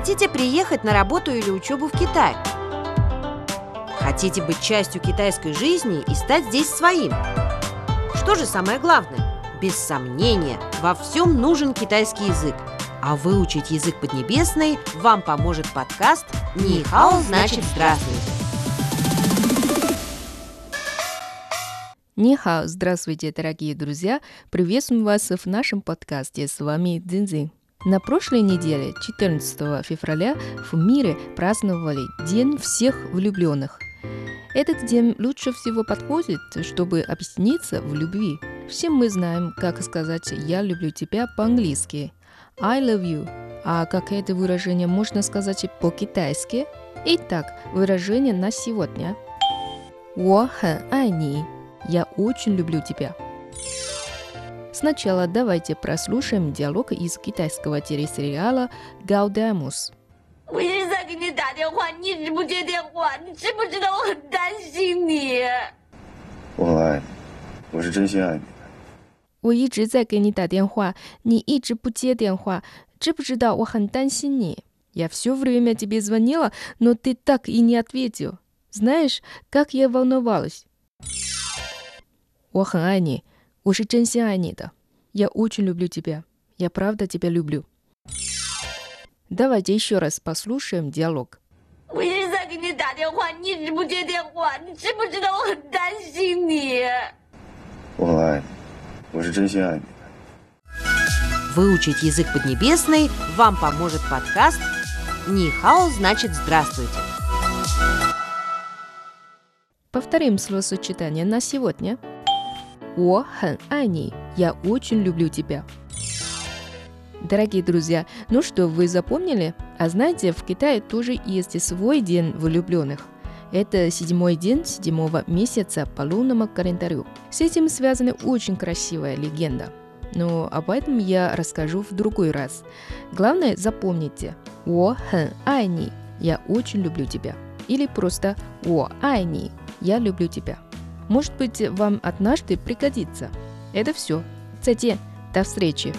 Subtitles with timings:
[0.00, 2.34] Хотите приехать на работу или учебу в Китай?
[3.98, 7.12] Хотите быть частью китайской жизни и стать здесь своим?
[8.14, 9.38] Что же самое главное?
[9.60, 12.54] Без сомнения, во всем нужен китайский язык.
[13.02, 16.24] А выучить язык поднебесный вам поможет подкаст
[16.54, 18.32] «Нихао значит здравствуйте».
[22.16, 24.22] Нихао, здравствуйте, дорогие друзья!
[24.48, 26.48] Приветствуем вас в нашем подкасте.
[26.48, 27.50] С вами Дзинзин.
[27.85, 30.35] На прошлой неделе, 14 февраля,
[30.71, 33.79] в мире праздновали День всех влюбленных.
[34.55, 38.39] Этот день лучше всего подходит, чтобы объясниться в любви.
[38.69, 42.13] Все мы знаем, как сказать «я люблю тебя» по-английски
[42.59, 43.29] «I love you»,
[43.65, 46.65] а как это выражение можно сказать по-китайски?
[47.05, 49.15] Итак, выражение на сегодня.
[50.15, 51.43] 我很爱你.
[51.89, 53.13] Я очень люблю тебя.
[54.79, 58.69] Сначала давайте прослушаем диалог из китайского телесериала
[59.07, 59.91] «Гаудамус».
[60.47, 65.41] 我一直在给你打电话，你一直不接电话，你知不知道我很担心你？
[66.55, 67.05] 我很爱你，
[67.71, 68.45] 我是真心爱你的。
[69.41, 72.63] 我一直在给你打电话，你一直不接电话，
[72.99, 74.59] 知不知道我很担心你？
[74.93, 78.37] Я все время тебе звонила, но ты так и не ответил.
[78.71, 80.63] Знаешь, как я волновалась.
[82.51, 83.23] 我很爱你，
[83.63, 84.71] 我是真心爱你的。
[85.11, 86.23] Я очень люблю тебя.
[86.57, 87.65] Я правда тебя люблю.
[89.29, 91.39] Давайте еще раз послушаем диалог.
[91.87, 96.83] 我一直在给你打电话，你一直不接电话，你知不知道我很担心你？
[97.97, 98.45] 我很爱你，
[99.11, 99.85] 我是真心爱你的。
[101.55, 104.59] Выучить язык поднебесный вам поможет подкаст
[105.27, 106.99] «Нихао значит здравствуйте».
[109.91, 111.97] Повторим словосочетание на сегодня.
[112.97, 115.63] 我很爱你, я очень люблю тебя.
[117.29, 119.55] Дорогие друзья, ну что, вы запомнили?
[119.79, 122.99] А знаете, в Китае тоже есть свой день влюбленных.
[123.51, 127.05] Это седьмой день седьмого месяца по лунному календарю.
[127.29, 129.71] С этим связана очень красивая легенда.
[130.13, 132.63] Но об этом я расскажу в другой раз.
[133.11, 134.35] Главное, запомните.
[134.65, 137.35] 我很爱你, я очень люблю тебя.
[137.67, 139.51] Или просто 我爱你,
[139.81, 140.57] я люблю тебя.
[141.10, 143.30] Может быть, вам однажды пригодится.
[143.74, 144.22] Это все.
[144.62, 144.98] 再见.
[145.34, 145.92] До встречи.